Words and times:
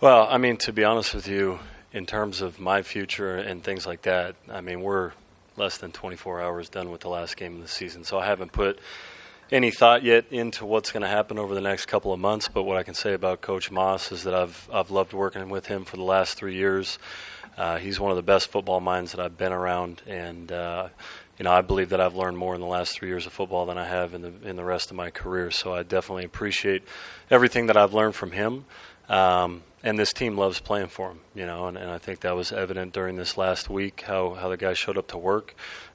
Well, 0.00 0.28
I 0.30 0.38
mean, 0.38 0.58
to 0.58 0.72
be 0.72 0.84
honest 0.84 1.12
with 1.12 1.26
you, 1.26 1.58
in 1.92 2.06
terms 2.06 2.40
of 2.40 2.60
my 2.60 2.82
future 2.82 3.34
and 3.34 3.64
things 3.64 3.84
like 3.84 4.02
that, 4.02 4.36
I 4.48 4.60
mean, 4.60 4.82
we're 4.82 5.10
less 5.56 5.78
than 5.78 5.90
24 5.90 6.40
hours 6.40 6.68
done 6.68 6.92
with 6.92 7.00
the 7.00 7.08
last 7.08 7.36
game 7.36 7.56
of 7.56 7.62
the 7.62 7.68
season, 7.68 8.04
so 8.04 8.16
I 8.16 8.26
haven't 8.26 8.52
put 8.52 8.78
any 9.50 9.72
thought 9.72 10.04
yet 10.04 10.26
into 10.30 10.64
what's 10.64 10.92
going 10.92 11.02
to 11.02 11.08
happen 11.08 11.36
over 11.36 11.52
the 11.52 11.60
next 11.60 11.86
couple 11.86 12.12
of 12.12 12.20
months. 12.20 12.46
But 12.46 12.62
what 12.62 12.76
I 12.76 12.84
can 12.84 12.94
say 12.94 13.12
about 13.12 13.40
Coach 13.40 13.72
Maas 13.72 14.12
is 14.12 14.22
that 14.22 14.34
I've 14.34 14.68
I've 14.72 14.92
loved 14.92 15.14
working 15.14 15.48
with 15.48 15.66
him 15.66 15.84
for 15.84 15.96
the 15.96 16.04
last 16.04 16.34
three 16.34 16.54
years. 16.54 17.00
Uh, 17.56 17.78
he's 17.78 17.98
one 17.98 18.12
of 18.12 18.16
the 18.16 18.22
best 18.22 18.52
football 18.52 18.78
minds 18.78 19.10
that 19.10 19.20
I've 19.20 19.36
been 19.36 19.52
around, 19.52 20.02
and 20.06 20.52
uh, 20.52 20.90
you 21.38 21.42
know 21.42 21.50
I 21.50 21.62
believe 21.62 21.88
that 21.88 22.00
I've 22.00 22.14
learned 22.14 22.38
more 22.38 22.54
in 22.54 22.60
the 22.60 22.68
last 22.68 22.92
three 22.92 23.08
years 23.08 23.26
of 23.26 23.32
football 23.32 23.66
than 23.66 23.78
I 23.78 23.88
have 23.88 24.14
in 24.14 24.22
the 24.22 24.32
in 24.48 24.54
the 24.54 24.64
rest 24.64 24.92
of 24.92 24.96
my 24.96 25.10
career. 25.10 25.50
So 25.50 25.74
I 25.74 25.82
definitely 25.82 26.24
appreciate 26.24 26.84
everything 27.32 27.66
that 27.66 27.76
I've 27.76 27.94
learned 27.94 28.14
from 28.14 28.30
him. 28.30 28.64
Um, 29.08 29.62
and 29.82 29.98
this 29.98 30.12
team 30.12 30.36
loves 30.36 30.60
playing 30.60 30.88
for 30.88 31.10
him, 31.10 31.20
you 31.34 31.46
know, 31.46 31.66
and, 31.66 31.78
and 31.78 31.90
I 31.90 31.98
think 31.98 32.20
that 32.20 32.34
was 32.34 32.52
evident 32.52 32.92
during 32.92 33.16
this 33.16 33.36
last 33.36 33.70
week 33.70 34.04
how, 34.06 34.34
how 34.34 34.48
the 34.48 34.56
guys 34.56 34.76
showed 34.76 34.98
up 34.98 35.08
to 35.08 35.18
work 35.18 35.54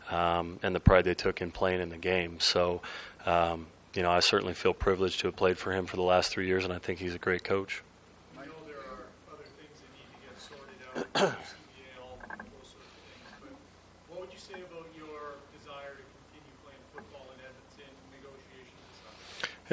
um, 0.10 0.60
and 0.64 0.74
the 0.74 0.80
pride 0.80 1.06
they 1.06 1.14
took 1.14 1.42
in 1.42 1.52
playing 1.52 1.82
in 1.82 1.90
the 1.90 1.98
game. 1.98 2.40
So, 2.40 2.82
um, 3.26 3.68
you 3.94 4.02
know, 4.02 4.10
I 4.10 4.20
certainly 4.22 4.54
feel 4.54 4.74
privileged 4.74 5.20
to 5.20 5.28
have 5.28 5.36
played 5.36 5.58
for 5.58 5.74
him 5.74 5.86
for 5.86 5.98
the 5.98 6.02
last 6.02 6.32
three 6.32 6.48
years, 6.48 6.64
and 6.64 6.74
I 6.74 6.80
think 6.80 7.00
he's 7.00 7.14
a 7.14 7.20
great 7.20 7.44
coach. 7.44 7.84
I 8.36 8.46
know 8.46 8.52
there 8.66 8.78
are 8.78 9.06
other 9.32 9.44
things 9.60 9.82
that 9.82 9.92
need 9.94 10.10
to 10.14 11.22
get 11.22 11.22
sorted 11.22 11.34
out. 11.34 11.38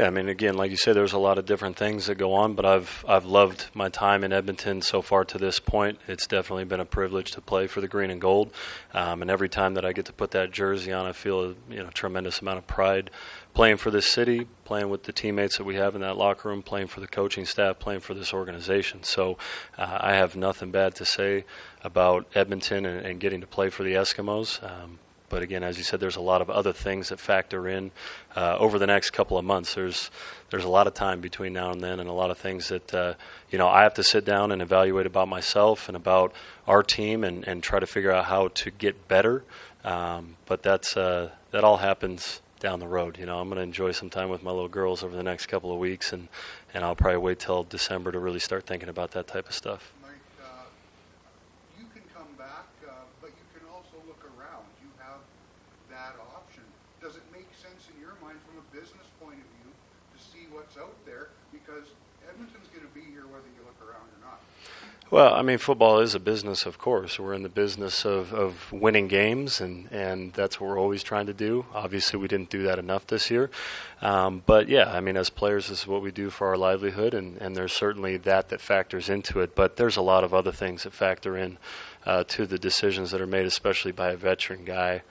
Yeah, 0.01 0.07
I 0.07 0.11
mean, 0.11 0.31
again, 0.31 0.55
like 0.55 0.71
you 0.71 0.79
said, 0.79 0.97
there's 0.97 1.13
a 1.13 1.19
lot 1.19 1.37
of 1.37 1.45
different 1.45 1.77
things 1.77 2.07
that 2.07 2.15
go 2.15 2.33
on, 2.33 2.55
but 2.55 2.65
I've 2.65 3.05
I've 3.07 3.27
loved 3.27 3.67
my 3.75 3.91
time 3.91 4.25
in 4.25 4.33
Edmonton 4.33 4.81
so 4.81 5.03
far 5.03 5.27
to 5.27 5.37
this 5.37 5.59
point. 5.59 5.99
It's 6.09 6.27
definitely 6.27 6.65
been 6.65 6.81
a 6.81 6.87
privilege 6.87 7.33
to 7.33 7.43
play 7.43 7.67
for 7.67 7.83
the 7.83 7.87
green 7.87 8.11
and 8.11 8.19
gold, 8.19 8.51
um, 8.95 9.21
and 9.21 9.31
every 9.31 9.51
time 9.51 9.75
that 9.75 9.85
I 9.85 9.93
get 9.93 10.07
to 10.07 10.15
put 10.15 10.31
that 10.31 10.53
jersey 10.53 10.91
on, 10.91 11.05
I 11.05 11.13
feel 11.13 11.51
a 11.51 11.55
you 11.69 11.83
know 11.83 11.91
tremendous 11.93 12.41
amount 12.41 12.57
of 12.57 12.67
pride 12.67 13.11
playing 13.53 13.77
for 13.77 13.91
this 13.91 14.11
city, 14.11 14.47
playing 14.65 14.89
with 14.89 15.03
the 15.03 15.13
teammates 15.13 15.59
that 15.59 15.65
we 15.65 15.75
have 15.75 15.95
in 15.95 16.01
that 16.01 16.17
locker 16.17 16.49
room, 16.49 16.63
playing 16.63 16.87
for 16.87 17.01
the 17.01 17.07
coaching 17.07 17.45
staff, 17.45 17.79
playing 17.79 18.01
for 18.01 18.15
this 18.15 18.33
organization. 18.33 19.03
So 19.03 19.37
uh, 19.77 19.99
I 20.01 20.15
have 20.15 20.35
nothing 20.35 20.71
bad 20.71 20.95
to 20.95 21.05
say 21.05 21.45
about 21.85 22.27
Edmonton 22.35 22.87
and, 22.87 23.05
and 23.05 23.21
getting 23.21 23.43
to 23.43 23.47
play 23.47 23.69
for 23.69 23.83
the 23.83 23.93
Eskimos. 23.93 24.65
Um, 24.65 24.99
but 25.31 25.43
again, 25.43 25.63
as 25.63 25.79
you 25.79 25.85
said, 25.85 26.01
there's 26.01 26.17
a 26.17 26.21
lot 26.21 26.43
of 26.43 26.51
other 26.51 26.75
things 26.75 27.09
that 27.09 27.19
factor 27.19 27.67
in 27.67 27.93
uh, 28.37 28.59
over 28.59 28.79
the 28.79 28.87
next 28.87 29.11
couple 29.11 29.39
of 29.39 29.45
months. 29.45 29.75
There's 29.75 30.11
there's 30.51 30.65
a 30.65 30.69
lot 30.69 30.87
of 30.87 30.93
time 30.93 31.21
between 31.21 31.55
now 31.55 31.71
and 31.71 31.81
then, 31.81 32.01
and 32.01 32.11
a 32.11 32.13
lot 32.13 32.31
of 32.31 32.37
things 32.37 32.69
that 32.69 32.93
uh, 32.93 33.15
you 33.49 33.57
know 33.57 33.69
I 33.69 33.85
have 33.85 33.95
to 33.95 34.03
sit 34.03 34.27
down 34.27 34.53
and 34.53 34.61
evaluate 34.61 35.07
about 35.07 35.29
myself 35.29 35.89
and 35.89 35.97
about 35.97 36.35
our 36.67 36.83
team, 36.83 37.25
and, 37.25 37.47
and 37.49 37.63
try 37.63 37.79
to 37.79 37.87
figure 37.87 38.13
out 38.13 38.27
how 38.27 38.49
to 38.49 38.71
get 38.71 39.09
better. 39.09 39.45
Um, 39.85 40.37
but 40.45 40.63
that's 40.63 40.97
uh, 40.97 41.31
that 41.53 41.65
all 41.65 41.79
happens 41.79 42.43
down 42.59 42.81
the 42.81 42.89
road. 42.89 43.17
You 43.17 43.27
know, 43.27 43.39
I'm 43.41 43.49
going 43.49 43.57
to 43.57 43.63
enjoy 43.63 43.93
some 43.93 44.11
time 44.11 44.29
with 44.29 44.43
my 44.43 44.51
little 44.51 44.69
girls 44.69 45.03
over 45.03 45.17
the 45.17 45.23
next 45.23 45.47
couple 45.47 45.73
of 45.73 45.79
weeks, 45.79 46.13
and 46.13 46.29
and 46.75 46.85
I'll 46.85 46.97
probably 46.97 47.19
wait 47.19 47.39
till 47.39 47.63
December 47.63 48.13
to 48.13 48.19
really 48.19 48.41
start 48.41 48.67
thinking 48.67 48.89
about 48.89 49.13
that 49.13 49.29
type 49.29 49.49
of 49.49 49.55
stuff. 49.55 49.93
Well, 65.11 65.35
I 65.35 65.43
mean, 65.43 65.59
football 65.59 65.99
is 65.99 66.15
a 66.15 66.21
business, 66.21 66.67
of 66.67 66.79
course. 66.79 67.19
We're 67.19 67.35
in 67.35 67.43
the 67.43 67.49
business 67.49 68.05
of, 68.05 68.33
of 68.33 68.71
winning 68.71 69.09
games, 69.09 69.61
and, 69.61 69.91
and 69.91 70.33
that's 70.35 70.61
what 70.61 70.71
we're 70.71 70.79
always 70.79 71.03
trying 71.03 71.27
to 71.27 71.35
do. 71.35 71.67
Obviously, 71.75 72.21
we 72.21 72.29
didn't 72.29 72.49
do 72.49 72.63
that 72.63 72.79
enough 72.79 73.09
this 73.09 73.29
year. 73.29 73.51
Um, 74.01 74.45
but 74.47 74.69
yeah, 74.69 74.93
I 74.93 75.01
mean, 75.01 75.17
as 75.17 75.29
players, 75.29 75.69
this 75.69 75.81
is 75.81 75.87
what 75.89 76.01
we 76.01 76.13
do 76.13 76.31
for 76.31 76.47
our 76.47 76.57
livelihood, 76.57 77.13
and, 77.13 77.39
and 77.39 77.57
there's 77.57 77.73
certainly 77.73 78.19
that 78.19 78.51
that 78.51 78.61
factors 78.61 79.09
into 79.09 79.41
it. 79.41 79.57
But 79.57 79.77
there's 79.77 79.97
a 79.97 80.03
lot 80.03 80.23
of 80.23 80.33
other 80.33 80.53
things 80.53 80.85
that 80.85 80.93
factor 80.93 81.37
in 81.37 81.59
uh, 82.07 82.23
to 82.29 82.47
the 82.47 82.59
decisions 82.59 83.11
that 83.11 83.21
are 83.21 83.27
made, 83.27 83.47
especially 83.47 83.91
by 83.91 84.11
a 84.11 84.17
veteran 84.17 84.65
guy. 84.65 85.03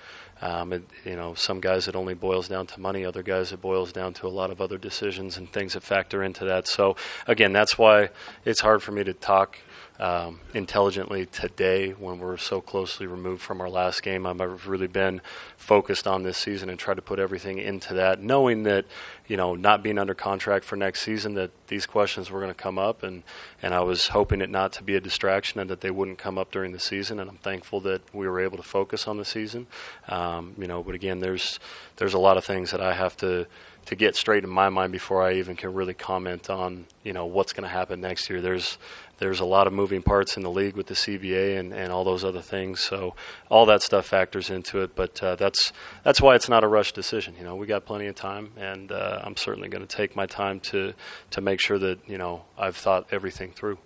Um, 0.42 0.74
it, 0.74 0.84
you 1.04 1.16
know, 1.16 1.34
some 1.34 1.60
guys 1.60 1.88
it 1.88 1.96
only 1.96 2.14
boils 2.14 2.48
down 2.48 2.68
to 2.68 2.80
money. 2.80 3.04
Other 3.04 3.24
guys 3.24 3.52
it 3.52 3.62
boils 3.62 3.92
down 3.92 4.14
to 4.16 4.28
a 4.28 4.30
lot 4.30 4.52
of 4.52 4.62
other 4.62 4.78
decisions 4.78 5.38
and 5.38 5.52
things 5.52 5.74
that 5.74 5.84
factor 5.84 6.24
into 6.24 6.46
that. 6.46 6.68
So 6.68 6.96
again, 7.28 7.52
that's 7.52 7.78
why 7.78 8.10
it's 8.46 8.62
hard 8.62 8.82
for 8.82 8.92
me 8.92 9.04
to 9.04 9.14
talk 9.14 9.58
um, 10.00 10.40
intelligently 10.54 11.26
today 11.26 11.92
when 11.92 12.20
we're 12.20 12.38
so 12.38 12.62
closely 12.62 13.06
removed 13.06 13.42
from 13.42 13.60
our 13.60 13.70
last 13.70 14.02
game. 14.02 14.26
I've 14.26 14.68
really 14.68 14.88
been 14.88 15.20
focused 15.58 16.08
on 16.08 16.24
this 16.24 16.38
season 16.38 16.70
and 16.70 16.80
tried 16.80 16.96
to 16.96 17.02
put 17.02 17.20
everything 17.20 17.58
into 17.58 17.94
that, 17.96 18.22
knowing 18.22 18.64
that 18.64 18.86
you 19.30 19.38
know 19.38 19.56
not 19.56 19.82
being 19.82 19.98
under 19.98 20.14
contract 20.14 20.66
for 20.66 20.76
next 20.76 21.02
season 21.02 21.36
that 21.36 21.52
these 21.68 21.86
questions 21.86 22.30
were 22.30 22.42
going 22.42 22.52
to 22.52 22.62
come 22.62 22.78
up, 22.78 23.04
and 23.04 23.24
and 23.62 23.74
I 23.74 23.80
was 23.80 24.08
hoping 24.08 24.42
it 24.42 24.50
not 24.50 24.74
to 24.74 24.84
be 24.84 24.96
a 24.96 25.00
distraction 25.00 25.62
and 25.62 25.70
that 25.70 25.80
they 25.80 25.92
wouldn't 25.92 26.18
come 26.18 26.38
up 26.38 26.52
during 26.52 26.74
the 26.74 26.80
season. 26.80 27.20
And 27.20 27.30
I'm 27.30 27.38
thankful 27.38 27.80
that 27.82 28.02
we 28.14 28.28
were 28.28 28.42
able 28.42 28.58
to 28.58 28.64
focus 28.64 29.08
on 29.08 29.18
the 29.18 29.26
season. 29.26 29.68
Um, 30.10 30.56
you 30.58 30.68
know, 30.68 30.84
but 30.84 30.96
again, 30.96 31.20
there's 31.20 31.60
there's 31.98 32.16
a 32.16 32.20
lot 32.20 32.36
of 32.36 32.44
things 32.44 32.72
that 32.72 32.82
I 32.82 32.94
have 32.94 33.16
to 33.18 33.46
to 33.86 33.96
get 33.96 34.16
straight 34.16 34.44
in 34.44 34.50
my 34.50 34.70
mind 34.70 34.92
before 34.92 35.24
I 35.24 35.34
even 35.34 35.56
can 35.56 35.74
really 35.74 35.94
comment 35.94 36.50
on 36.50 36.86
you 37.04 37.14
know 37.14 37.26
what's 37.26 37.54
going 37.54 37.64
to 37.64 37.70
happen 37.70 38.02
next 38.02 38.30
year. 38.30 38.42
There's 38.42 38.78
there's 39.20 39.40
a 39.40 39.46
lot 39.46 39.68
of 39.68 39.74
moving 39.74 40.02
parts 40.02 40.38
in 40.38 40.44
the 40.44 40.50
league 40.50 40.76
with 40.76 40.88
the 40.88 40.94
CBA 40.94 41.60
and, 41.60 41.74
and 41.74 41.92
all 41.92 42.04
those 42.04 42.24
other 42.24 42.42
things. 42.42 42.80
So 42.82 43.16
all 43.50 43.66
that 43.66 43.82
stuff 43.82 44.06
factors 44.06 44.50
into 44.50 44.82
it. 44.82 44.96
But 44.96 45.22
uh, 45.22 45.36
that's 45.36 45.74
that's 46.04 46.22
why 46.22 46.36
it's 46.36 46.50
not 46.50 46.64
a 46.64 46.68
rush 46.68 46.94
decision. 46.94 47.36
You 47.38 47.44
know, 47.44 47.56
we 47.56 47.68
got 47.68 47.86
plenty 47.86 48.08
of 48.08 48.16
time, 48.16 48.52
and 48.58 48.92
uh, 48.92 49.22
I'm 49.24 49.36
certainly 49.36 49.70
going 49.70 49.86
to 49.86 49.96
take 49.96 50.16
my 50.16 50.26
time 50.26 50.60
to 50.72 50.94
to 51.32 51.42
make 51.42 51.60
sure 51.62 51.78
that 51.80 52.00
you 52.08 52.18
know 52.18 52.44
I've 52.58 52.78
thought 52.78 53.08
everything 53.12 53.52
through. 53.52 53.78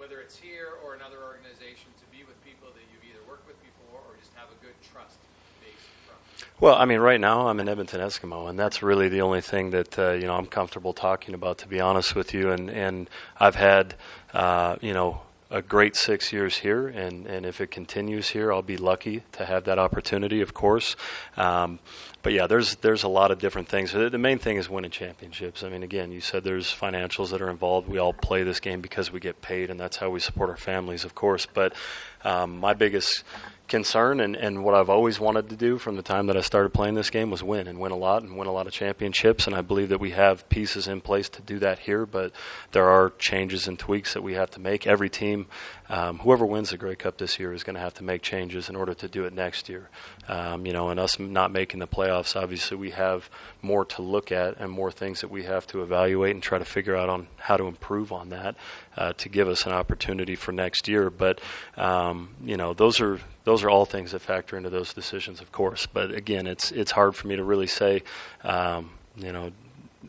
Whether 0.00 0.22
it's 0.22 0.36
here 0.36 0.70
or 0.82 0.94
another 0.94 1.18
organization, 1.22 1.92
to 2.00 2.06
be 2.10 2.24
with 2.24 2.42
people 2.42 2.68
that 2.72 2.80
you've 2.90 3.04
either 3.04 3.22
worked 3.28 3.46
with 3.46 3.56
before 3.60 4.00
or 4.00 4.16
just 4.18 4.32
have 4.34 4.48
a 4.48 4.64
good 4.64 4.74
trust 4.90 5.18
base 5.60 5.86
from? 6.06 6.16
Well, 6.58 6.74
I 6.74 6.86
mean, 6.86 7.00
right 7.00 7.20
now 7.20 7.48
I'm 7.48 7.60
an 7.60 7.68
Edmonton 7.68 8.00
Eskimo, 8.00 8.48
and 8.48 8.58
that's 8.58 8.82
really 8.82 9.10
the 9.10 9.20
only 9.20 9.42
thing 9.42 9.70
that 9.70 9.98
uh, 9.98 10.12
you 10.12 10.26
know 10.26 10.34
I'm 10.34 10.46
comfortable 10.46 10.94
talking 10.94 11.34
about. 11.34 11.58
To 11.58 11.68
be 11.68 11.80
honest 11.80 12.16
with 12.16 12.32
you, 12.32 12.50
and 12.50 12.70
and 12.70 13.10
I've 13.38 13.56
had 13.56 13.94
uh, 14.32 14.76
you 14.80 14.94
know 14.94 15.20
a 15.50 15.60
great 15.60 15.96
six 15.96 16.32
years 16.32 16.58
here, 16.58 16.86
and, 16.86 17.26
and 17.26 17.44
if 17.44 17.60
it 17.60 17.72
continues 17.72 18.30
here, 18.30 18.52
I'll 18.52 18.62
be 18.62 18.76
lucky 18.76 19.24
to 19.32 19.44
have 19.44 19.64
that 19.64 19.78
opportunity, 19.78 20.40
of 20.40 20.54
course. 20.54 20.94
Um, 21.36 21.80
but 22.22 22.32
yeah, 22.32 22.46
there's 22.46 22.76
there's 22.76 23.02
a 23.02 23.08
lot 23.08 23.30
of 23.30 23.38
different 23.38 23.68
things. 23.68 23.92
The 23.92 24.10
main 24.18 24.38
thing 24.38 24.58
is 24.58 24.68
winning 24.68 24.90
championships. 24.90 25.64
I 25.64 25.68
mean, 25.68 25.82
again, 25.82 26.12
you 26.12 26.20
said 26.20 26.44
there's 26.44 26.72
financials 26.72 27.30
that 27.30 27.42
are 27.42 27.50
involved. 27.50 27.88
We 27.88 27.98
all 27.98 28.12
play 28.12 28.42
this 28.42 28.60
game 28.60 28.80
because 28.80 29.10
we 29.10 29.18
get 29.18 29.42
paid, 29.42 29.70
and 29.70 29.80
that's 29.80 29.96
how 29.96 30.10
we 30.10 30.20
support 30.20 30.50
our 30.50 30.56
families, 30.56 31.04
of 31.04 31.14
course. 31.14 31.46
But 31.46 31.74
um, 32.22 32.58
my 32.58 32.74
biggest 32.74 33.24
concern 33.70 34.20
and, 34.20 34.36
and 34.36 34.62
what 34.62 34.74
I've 34.74 34.90
always 34.90 35.18
wanted 35.18 35.48
to 35.48 35.56
do 35.56 35.78
from 35.78 35.96
the 35.96 36.02
time 36.02 36.26
that 36.26 36.36
I 36.36 36.42
started 36.42 36.74
playing 36.74 36.96
this 36.96 37.08
game 37.08 37.30
was 37.30 37.42
win 37.42 37.66
and 37.66 37.78
win 37.78 37.92
a 37.92 37.96
lot 37.96 38.22
and 38.22 38.36
win 38.36 38.48
a 38.48 38.52
lot 38.52 38.66
of 38.66 38.72
championships. 38.72 39.46
And 39.46 39.56
I 39.56 39.62
believe 39.62 39.88
that 39.88 40.00
we 40.00 40.10
have 40.10 40.46
pieces 40.48 40.86
in 40.86 41.00
place 41.00 41.28
to 41.30 41.40
do 41.40 41.58
that 41.60 41.78
here, 41.78 42.04
but 42.04 42.32
there 42.72 42.88
are 42.88 43.10
changes 43.18 43.66
and 43.66 43.78
tweaks 43.78 44.12
that 44.12 44.22
we 44.22 44.34
have 44.34 44.50
to 44.50 44.60
make. 44.60 44.86
Every 44.86 45.08
team, 45.08 45.46
um, 45.88 46.18
whoever 46.18 46.44
wins 46.44 46.70
the 46.70 46.76
Grey 46.76 46.96
Cup 46.96 47.16
this 47.16 47.38
year, 47.38 47.54
is 47.54 47.62
going 47.62 47.74
to 47.74 47.80
have 47.80 47.94
to 47.94 48.04
make 48.04 48.22
changes 48.22 48.68
in 48.68 48.76
order 48.76 48.92
to 48.92 49.08
do 49.08 49.24
it 49.24 49.32
next 49.32 49.68
year. 49.68 49.88
Um, 50.28 50.66
you 50.66 50.72
know, 50.72 50.90
and 50.90 51.00
us 51.00 51.18
not 51.18 51.50
making 51.52 51.80
the 51.80 51.86
playoffs, 51.86 52.36
obviously, 52.36 52.76
we 52.76 52.90
have 52.90 53.30
more 53.62 53.84
to 53.84 54.02
look 54.02 54.32
at 54.32 54.58
and 54.58 54.70
more 54.70 54.90
things 54.90 55.20
that 55.20 55.30
we 55.30 55.44
have 55.44 55.66
to 55.68 55.82
evaluate 55.82 56.34
and 56.34 56.42
try 56.42 56.58
to 56.58 56.64
figure 56.64 56.96
out 56.96 57.08
on 57.08 57.28
how 57.36 57.56
to 57.56 57.64
improve 57.64 58.12
on 58.12 58.28
that 58.30 58.56
uh, 58.96 59.12
to 59.14 59.28
give 59.28 59.48
us 59.48 59.64
an 59.64 59.72
opportunity 59.72 60.34
for 60.34 60.52
next 60.52 60.88
year. 60.88 61.08
But 61.08 61.40
um, 61.76 62.30
you 62.44 62.56
know, 62.56 62.74
those 62.74 63.00
are 63.00 63.20
those 63.44 63.62
are 63.62 63.70
all 63.70 63.84
things 63.84 64.12
that 64.12 64.20
factor 64.20 64.56
into 64.56 64.70
those 64.70 64.92
decisions, 64.92 65.40
of 65.40 65.52
course. 65.52 65.86
But 65.86 66.12
again, 66.12 66.46
it's 66.46 66.70
it's 66.72 66.92
hard 66.92 67.14
for 67.16 67.26
me 67.26 67.36
to 67.36 67.44
really 67.44 67.66
say. 67.66 68.02
Um, 68.44 68.90
you 69.16 69.32
know, 69.32 69.52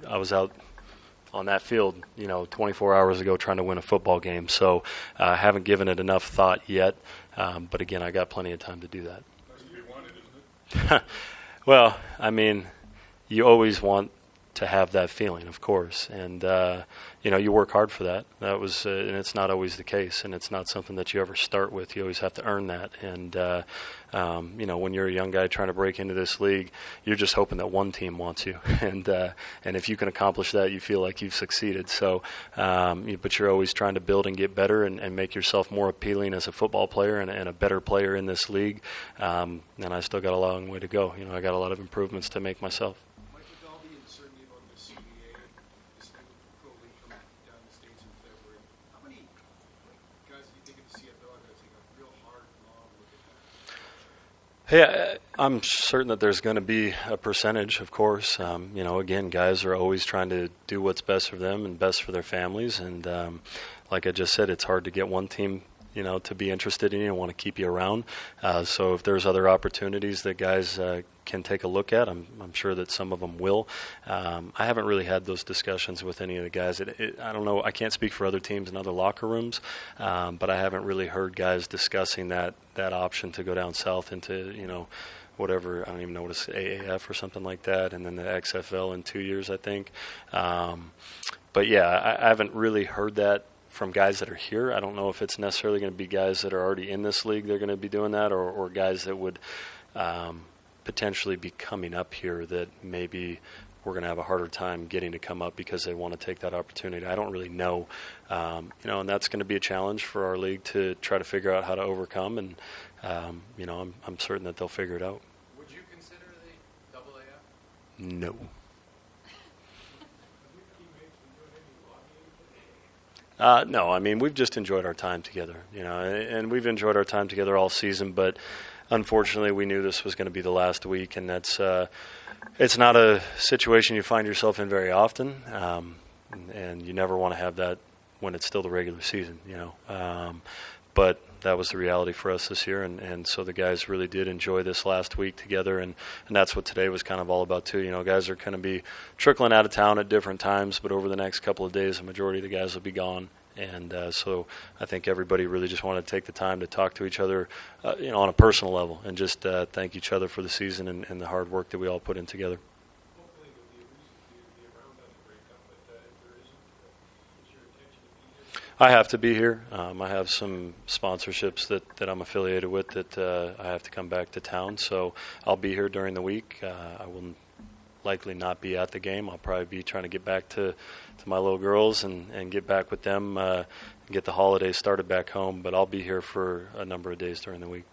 I 0.07 0.17
was 0.17 0.31
out 0.33 0.51
on 1.33 1.45
that 1.45 1.61
field, 1.61 1.95
you 2.17 2.27
know, 2.27 2.45
24 2.49 2.95
hours 2.95 3.21
ago 3.21 3.37
trying 3.37 3.57
to 3.57 3.63
win 3.63 3.77
a 3.77 3.81
football 3.81 4.19
game. 4.19 4.47
So 4.47 4.83
uh, 5.19 5.25
I 5.25 5.35
haven't 5.35 5.63
given 5.63 5.87
it 5.87 5.99
enough 5.99 6.25
thought 6.25 6.61
yet. 6.67 6.95
Um, 7.37 7.67
but 7.71 7.81
again, 7.81 8.01
I 8.01 8.11
got 8.11 8.29
plenty 8.29 8.51
of 8.51 8.59
time 8.59 8.81
to 8.81 8.87
do 8.87 9.03
that. 9.03 9.23
Wanted, 9.89 11.01
well, 11.65 11.97
I 12.19 12.31
mean, 12.31 12.67
you 13.29 13.47
always 13.47 13.81
want 13.81 14.11
to 14.53 14.67
have 14.67 14.91
that 14.91 15.09
feeling, 15.09 15.47
of 15.47 15.61
course, 15.61 16.09
and 16.09 16.43
uh, 16.43 16.83
you 17.23 17.31
know 17.31 17.37
you 17.37 17.51
work 17.51 17.71
hard 17.71 17.91
for 17.91 18.03
that. 18.03 18.25
That 18.39 18.59
was, 18.59 18.85
uh, 18.85 18.89
and 18.89 19.11
it's 19.11 19.33
not 19.33 19.49
always 19.49 19.77
the 19.77 19.83
case, 19.83 20.23
and 20.25 20.33
it's 20.33 20.51
not 20.51 20.67
something 20.67 20.95
that 20.97 21.13
you 21.13 21.21
ever 21.21 21.35
start 21.35 21.71
with. 21.71 21.95
You 21.95 22.03
always 22.03 22.19
have 22.19 22.33
to 22.35 22.45
earn 22.45 22.67
that, 22.67 22.91
and 23.01 23.35
uh, 23.35 23.63
um, 24.13 24.53
you 24.57 24.65
know 24.65 24.77
when 24.77 24.93
you're 24.93 25.07
a 25.07 25.11
young 25.11 25.31
guy 25.31 25.47
trying 25.47 25.67
to 25.67 25.73
break 25.73 25.99
into 25.99 26.13
this 26.13 26.39
league, 26.39 26.71
you're 27.05 27.15
just 27.15 27.33
hoping 27.33 27.57
that 27.59 27.71
one 27.71 27.91
team 27.91 28.17
wants 28.17 28.45
you, 28.45 28.59
and 28.81 29.07
uh, 29.07 29.29
and 29.63 29.77
if 29.77 29.87
you 29.87 29.95
can 29.97 30.07
accomplish 30.07 30.51
that, 30.51 30.71
you 30.71 30.79
feel 30.79 30.99
like 30.99 31.21
you've 31.21 31.33
succeeded. 31.35 31.89
So, 31.89 32.23
um, 32.57 33.07
you, 33.07 33.17
but 33.17 33.39
you're 33.39 33.49
always 33.49 33.73
trying 33.73 33.93
to 33.95 34.01
build 34.01 34.27
and 34.27 34.35
get 34.35 34.53
better 34.53 34.83
and, 34.83 34.99
and 34.99 35.15
make 35.15 35.35
yourself 35.35 35.71
more 35.71 35.89
appealing 35.89 36.33
as 36.33 36.47
a 36.47 36.51
football 36.51 36.87
player 36.87 37.19
and, 37.19 37.29
and 37.31 37.47
a 37.47 37.53
better 37.53 37.79
player 37.79 38.15
in 38.15 38.25
this 38.25 38.49
league. 38.49 38.81
Um, 39.19 39.61
and 39.79 39.93
I 39.93 39.99
still 40.01 40.21
got 40.21 40.33
a 40.33 40.37
long 40.37 40.69
way 40.69 40.79
to 40.79 40.87
go. 40.87 41.13
You 41.17 41.25
know, 41.25 41.33
I 41.33 41.41
got 41.41 41.53
a 41.53 41.57
lot 41.57 41.71
of 41.71 41.79
improvements 41.79 42.29
to 42.29 42.39
make 42.39 42.61
myself. 42.61 42.97
Mike, 43.33 43.43
with 43.49 43.69
all 43.69 43.79
the 43.81 43.95
uncertainty 43.95 44.43
about 44.45 44.61
the 44.69 44.77
CBA, 44.79 45.33
this 45.99 46.11
new 46.13 46.25
pro 46.61 46.71
league 46.81 46.97
coming 47.01 47.21
down 47.47 47.59
the 47.65 47.73
states 47.73 48.01
in 48.01 48.11
February, 48.21 48.61
how 48.93 49.01
many 49.03 49.21
like, 49.87 50.01
guys 50.29 50.45
do 50.49 50.53
you 50.57 50.63
think 50.65 50.77
in 50.81 50.85
the 50.89 50.95
CFL 50.99 51.29
are 51.29 51.41
going 51.41 51.53
to 51.53 51.61
take 51.61 51.73
a 51.73 51.83
real 51.97 52.13
hard, 52.25 52.45
long 52.65 52.89
look 52.97 53.11
at 53.13 53.21
that? 53.25 53.39
Hey, 54.71 55.17
I'm 55.37 55.59
certain 55.63 56.07
that 56.07 56.21
there's 56.21 56.39
going 56.39 56.55
to 56.55 56.61
be 56.61 56.93
a 57.09 57.17
percentage, 57.17 57.81
of 57.81 57.91
course. 57.91 58.39
Um, 58.39 58.71
you 58.73 58.85
know, 58.85 58.99
again, 58.99 59.29
guys 59.29 59.65
are 59.65 59.75
always 59.75 60.05
trying 60.05 60.29
to 60.29 60.47
do 60.65 60.81
what's 60.81 61.01
best 61.01 61.29
for 61.29 61.35
them 61.35 61.65
and 61.65 61.77
best 61.77 62.03
for 62.03 62.13
their 62.13 62.23
families. 62.23 62.79
And 62.79 63.05
um, 63.05 63.41
like 63.91 64.07
I 64.07 64.11
just 64.11 64.31
said, 64.31 64.49
it's 64.49 64.63
hard 64.63 64.85
to 64.85 64.89
get 64.89 65.09
one 65.09 65.27
team, 65.27 65.63
you 65.93 66.03
know, 66.03 66.19
to 66.19 66.35
be 66.35 66.49
interested 66.49 66.93
in 66.93 67.01
you 67.01 67.07
and 67.07 67.17
want 67.17 67.29
to 67.29 67.35
keep 67.35 67.59
you 67.59 67.67
around. 67.67 68.03
Uh, 68.41 68.63
so 68.63 68.93
if 68.93 69.03
there's 69.03 69.25
other 69.25 69.49
opportunities 69.49 70.23
that 70.23 70.37
guys 70.37 70.79
uh, 70.79 71.01
can 71.25 71.43
take 71.43 71.63
a 71.63 71.67
look 71.67 71.93
at, 71.93 72.07
I'm, 72.07 72.27
I'm 72.39 72.53
sure 72.53 72.75
that 72.75 72.91
some 72.91 73.11
of 73.11 73.19
them 73.19 73.37
will. 73.37 73.67
Um, 74.05 74.53
I 74.57 74.65
haven't 74.65 74.85
really 74.85 75.05
had 75.05 75.25
those 75.25 75.43
discussions 75.43 76.03
with 76.03 76.21
any 76.21 76.37
of 76.37 76.43
the 76.43 76.49
guys. 76.49 76.79
It, 76.79 76.99
it, 76.99 77.19
I 77.19 77.31
don't 77.31 77.45
know. 77.45 77.63
I 77.63 77.71
can't 77.71 77.93
speak 77.93 78.13
for 78.13 78.25
other 78.25 78.39
teams 78.39 78.69
and 78.69 78.77
other 78.77 78.91
locker 78.91 79.27
rooms, 79.27 79.61
um, 79.99 80.37
but 80.37 80.49
I 80.49 80.57
haven't 80.57 80.85
really 80.85 81.07
heard 81.07 81.35
guys 81.35 81.67
discussing 81.67 82.29
that 82.29 82.55
that 82.75 82.93
option 82.93 83.33
to 83.33 83.43
go 83.43 83.53
down 83.53 83.73
south 83.73 84.13
into 84.13 84.53
you 84.55 84.65
know 84.65 84.87
whatever 85.37 85.83
I 85.87 85.91
don't 85.91 86.01
even 86.01 86.13
know 86.13 86.21
what 86.21 86.31
it's 86.31 86.45
AAF 86.45 87.09
or 87.09 87.13
something 87.13 87.43
like 87.43 87.63
that, 87.63 87.93
and 87.93 88.05
then 88.05 88.15
the 88.15 88.23
XFL 88.23 88.93
in 88.93 89.03
two 89.03 89.19
years, 89.19 89.49
I 89.49 89.57
think. 89.57 89.91
Um, 90.31 90.91
but 91.53 91.67
yeah, 91.67 91.87
I, 91.87 92.25
I 92.25 92.27
haven't 92.29 92.53
really 92.53 92.85
heard 92.85 93.15
that 93.15 93.45
from 93.71 93.91
guys 93.91 94.19
that 94.19 94.29
are 94.29 94.35
here. 94.35 94.71
I 94.73 94.79
don't 94.79 94.95
know 94.95 95.09
if 95.09 95.21
it's 95.21 95.39
necessarily 95.39 95.79
going 95.79 95.93
to 95.93 95.97
be 95.97 96.05
guys 96.05 96.41
that 96.41 96.53
are 96.53 96.61
already 96.61 96.91
in 96.91 97.01
this 97.01 97.25
league. 97.25 97.47
They're 97.47 97.57
going 97.57 97.69
to 97.69 97.77
be 97.77 97.89
doing 97.89 98.11
that, 98.11 98.31
or, 98.31 98.51
or 98.51 98.69
guys 98.69 99.05
that 99.05 99.17
would 99.17 99.39
um, 99.95 100.43
potentially 100.83 101.37
be 101.37 101.51
coming 101.51 101.93
up 101.93 102.13
here 102.13 102.45
that 102.45 102.67
maybe 102.83 103.39
we're 103.83 103.93
going 103.93 104.03
to 104.03 104.09
have 104.09 104.17
a 104.17 104.23
harder 104.23 104.47
time 104.47 104.87
getting 104.87 105.13
to 105.13 105.19
come 105.19 105.41
up 105.41 105.55
because 105.55 105.85
they 105.85 105.93
want 105.93 106.17
to 106.17 106.23
take 106.23 106.39
that 106.39 106.53
opportunity. 106.53 107.05
I 107.05 107.15
don't 107.15 107.31
really 107.31 107.49
know, 107.49 107.87
um, 108.29 108.71
you 108.83 108.91
know, 108.91 108.99
and 108.99 109.09
that's 109.09 109.29
going 109.29 109.39
to 109.39 109.45
be 109.45 109.55
a 109.55 109.59
challenge 109.59 110.05
for 110.05 110.25
our 110.25 110.37
league 110.37 110.63
to 110.65 110.95
try 110.95 111.17
to 111.17 111.23
figure 111.23 111.51
out 111.51 111.63
how 111.63 111.75
to 111.75 111.81
overcome. 111.81 112.37
And 112.37 112.55
um, 113.03 113.41
you 113.57 113.65
know, 113.65 113.79
I'm, 113.79 113.93
I'm 114.05 114.19
certain 114.19 114.43
that 114.43 114.57
they'll 114.57 114.67
figure 114.67 114.97
it 114.97 115.01
out. 115.01 115.21
Would 115.57 115.71
you 115.71 115.79
consider 115.91 116.25
the 116.43 116.97
double 116.97 117.17
AF? 117.17 117.99
No. 117.99 118.35
Uh, 123.41 123.65
no, 123.67 123.89
I 123.89 123.97
mean 123.97 124.19
we've 124.19 124.35
just 124.35 124.55
enjoyed 124.55 124.85
our 124.85 124.93
time 124.93 125.23
together, 125.23 125.55
you 125.73 125.83
know, 125.83 125.99
and 125.99 126.51
we've 126.51 126.67
enjoyed 126.67 126.95
our 126.95 127.03
time 127.03 127.27
together 127.27 127.57
all 127.57 127.69
season. 127.69 128.11
But 128.11 128.37
unfortunately, 128.91 129.51
we 129.51 129.65
knew 129.65 129.81
this 129.81 130.03
was 130.03 130.13
going 130.13 130.27
to 130.27 130.31
be 130.31 130.41
the 130.41 130.51
last 130.51 130.85
week, 130.85 131.17
and 131.17 131.27
that's 131.27 131.59
uh, 131.59 131.87
it's 132.59 132.77
not 132.77 132.95
a 132.95 133.19
situation 133.37 133.95
you 133.95 134.03
find 134.03 134.27
yourself 134.27 134.59
in 134.59 134.69
very 134.69 134.91
often, 134.91 135.41
um, 135.51 135.95
and 136.53 136.83
you 136.83 136.93
never 136.93 137.17
want 137.17 137.33
to 137.33 137.39
have 137.39 137.55
that 137.55 137.79
when 138.19 138.35
it's 138.35 138.45
still 138.45 138.61
the 138.61 138.69
regular 138.69 139.01
season, 139.01 139.39
you 139.47 139.55
know. 139.57 139.73
Um, 139.89 140.43
but 140.93 141.19
that 141.41 141.57
was 141.57 141.69
the 141.69 141.77
reality 141.77 142.11
for 142.11 142.31
us 142.31 142.47
this 142.47 142.65
year, 142.67 142.83
and, 142.83 142.99
and 142.99 143.27
so 143.27 143.43
the 143.43 143.53
guys 143.53 143.89
really 143.89 144.07
did 144.07 144.27
enjoy 144.27 144.63
this 144.63 144.85
last 144.85 145.17
week 145.17 145.35
together, 145.35 145.79
and, 145.79 145.95
and 146.27 146.35
that's 146.35 146.55
what 146.55 146.65
today 146.65 146.89
was 146.89 147.03
kind 147.03 147.21
of 147.21 147.29
all 147.29 147.41
about 147.41 147.65
too. 147.65 147.79
You 147.79 147.91
know, 147.91 148.03
guys 148.03 148.29
are 148.29 148.35
going 148.35 148.53
to 148.53 148.57
be 148.57 148.83
trickling 149.17 149.53
out 149.53 149.65
of 149.65 149.71
town 149.71 149.99
at 149.99 150.09
different 150.09 150.39
times, 150.39 150.79
but 150.79 150.91
over 150.91 151.09
the 151.09 151.15
next 151.15 151.41
couple 151.41 151.65
of 151.65 151.71
days, 151.71 151.97
the 151.97 152.03
majority 152.03 152.39
of 152.39 152.43
the 152.43 152.49
guys 152.49 152.73
will 152.73 152.81
be 152.81 152.91
gone, 152.91 153.29
and 153.57 153.93
uh, 153.93 154.11
so 154.11 154.45
I 154.79 154.85
think 154.85 155.07
everybody 155.07 155.45
really 155.45 155.67
just 155.67 155.83
wanted 155.83 156.05
to 156.05 156.11
take 156.11 156.25
the 156.25 156.31
time 156.31 156.59
to 156.61 156.67
talk 156.67 156.93
to 156.95 157.05
each 157.05 157.19
other, 157.19 157.49
uh, 157.83 157.95
you 157.99 158.11
know, 158.11 158.21
on 158.21 158.29
a 158.29 158.33
personal 158.33 158.73
level, 158.73 159.01
and 159.03 159.17
just 159.17 159.45
uh, 159.45 159.65
thank 159.67 159.95
each 159.95 160.11
other 160.11 160.27
for 160.27 160.41
the 160.41 160.49
season 160.49 160.87
and, 160.87 161.05
and 161.09 161.19
the 161.19 161.27
hard 161.27 161.51
work 161.51 161.69
that 161.69 161.77
we 161.79 161.87
all 161.87 161.99
put 161.99 162.17
in 162.17 162.25
together. 162.25 162.59
Hopefully 163.17 163.49
there'll 163.53 163.69
be 163.75 163.83
a 163.83 163.89
reason 163.91 164.07
for 164.23 164.33
you 164.35 164.41
to 164.41 164.53
be 164.55 164.65
around 164.71 164.95
on 164.95 165.09
the 165.09 165.21
breakup, 165.27 165.59
but 165.67 165.81
uh, 165.91 165.99
if 165.99 166.15
there 166.23 166.37
isn't, 166.39 166.53
uh, 166.79 167.41
it's 167.43 167.51
your 167.51 167.61
intention 167.67 168.01
to 168.01 168.09
be 168.15 168.61
here. 168.61 168.70
I 168.81 168.89
have 168.89 169.09
to 169.09 169.19
be 169.19 169.35
here. 169.35 169.61
Um, 169.71 170.01
I 170.01 170.09
have 170.09 170.27
some 170.27 170.73
sponsorships 170.87 171.67
that, 171.67 171.87
that 171.97 172.09
I'm 172.09 172.19
affiliated 172.19 172.67
with 172.67 172.87
that 172.87 173.15
uh, 173.15 173.51
I 173.59 173.67
have 173.67 173.83
to 173.83 173.91
come 173.91 174.07
back 174.07 174.31
to 174.31 174.39
town, 174.39 174.77
so 174.79 175.13
I'll 175.45 175.55
be 175.55 175.75
here 175.75 175.87
during 175.87 176.15
the 176.15 176.21
week. 176.23 176.57
Uh, 176.63 176.97
I 176.99 177.05
will 177.05 177.35
likely 178.03 178.33
not 178.33 178.59
be 178.59 178.75
at 178.75 178.89
the 178.89 178.99
game. 178.99 179.29
I'll 179.29 179.37
probably 179.37 179.65
be 179.65 179.83
trying 179.83 180.01
to 180.01 180.09
get 180.09 180.25
back 180.25 180.49
to, 180.49 180.73
to 180.73 181.29
my 181.29 181.37
little 181.37 181.59
girls 181.59 182.03
and, 182.03 182.31
and 182.31 182.49
get 182.49 182.65
back 182.65 182.89
with 182.89 183.03
them, 183.03 183.37
uh, 183.37 183.65
and 184.07 184.09
get 184.09 184.25
the 184.25 184.31
holidays 184.31 184.79
started 184.79 185.07
back 185.07 185.29
home. 185.29 185.61
But 185.61 185.75
I'll 185.75 185.85
be 185.85 186.01
here 186.01 186.21
for 186.21 186.67
a 186.75 186.83
number 186.83 187.11
of 187.11 187.19
days 187.19 187.39
during 187.39 187.61
the 187.61 187.69
week. 187.69 187.85